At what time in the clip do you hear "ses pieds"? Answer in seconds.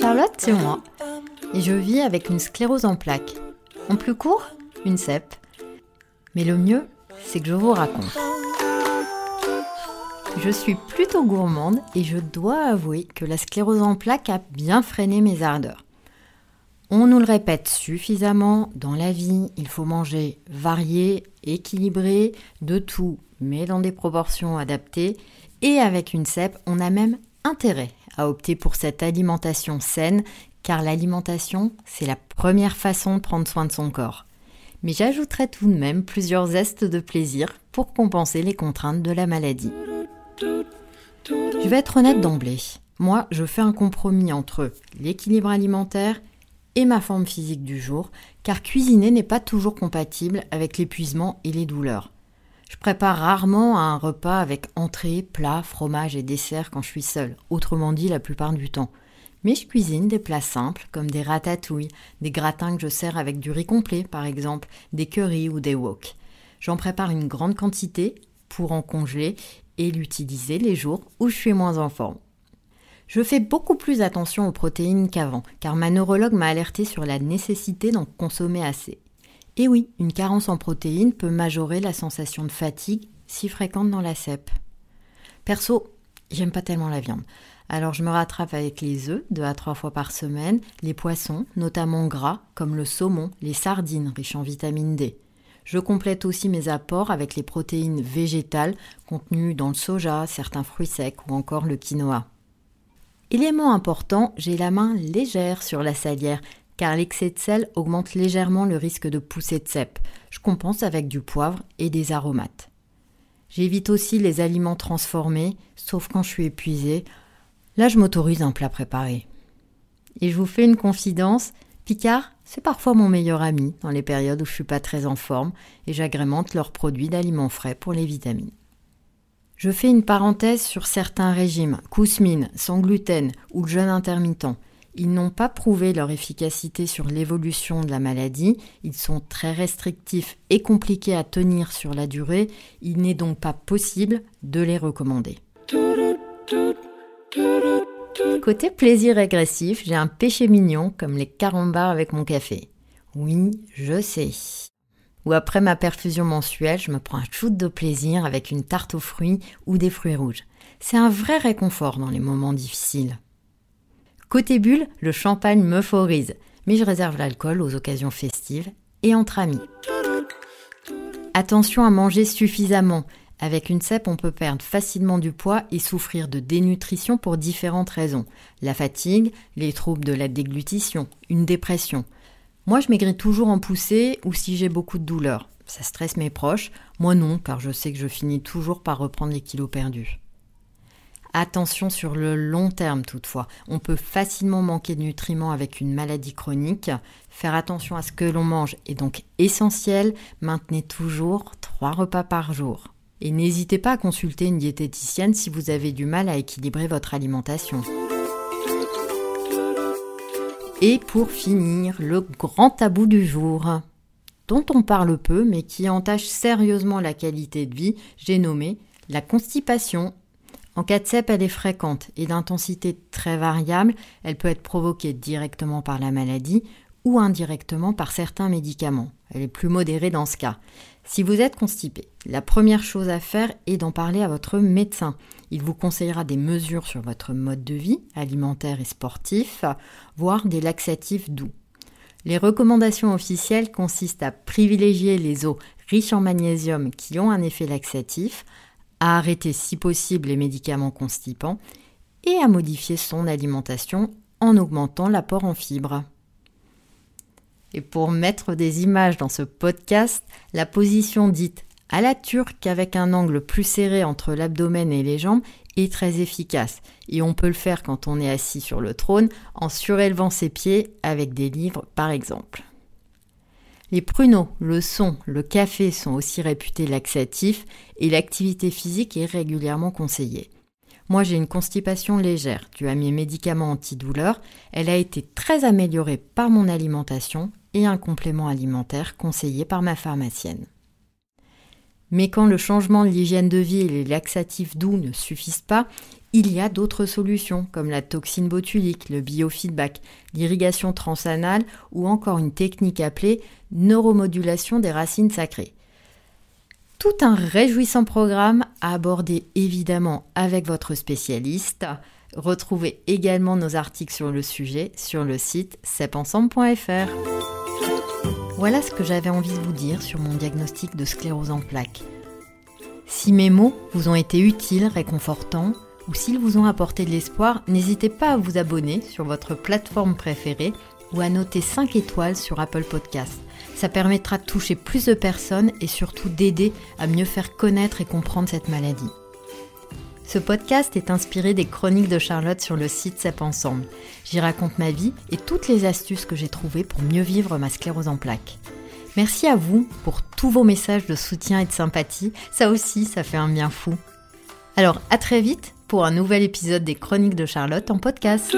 270.30-270.94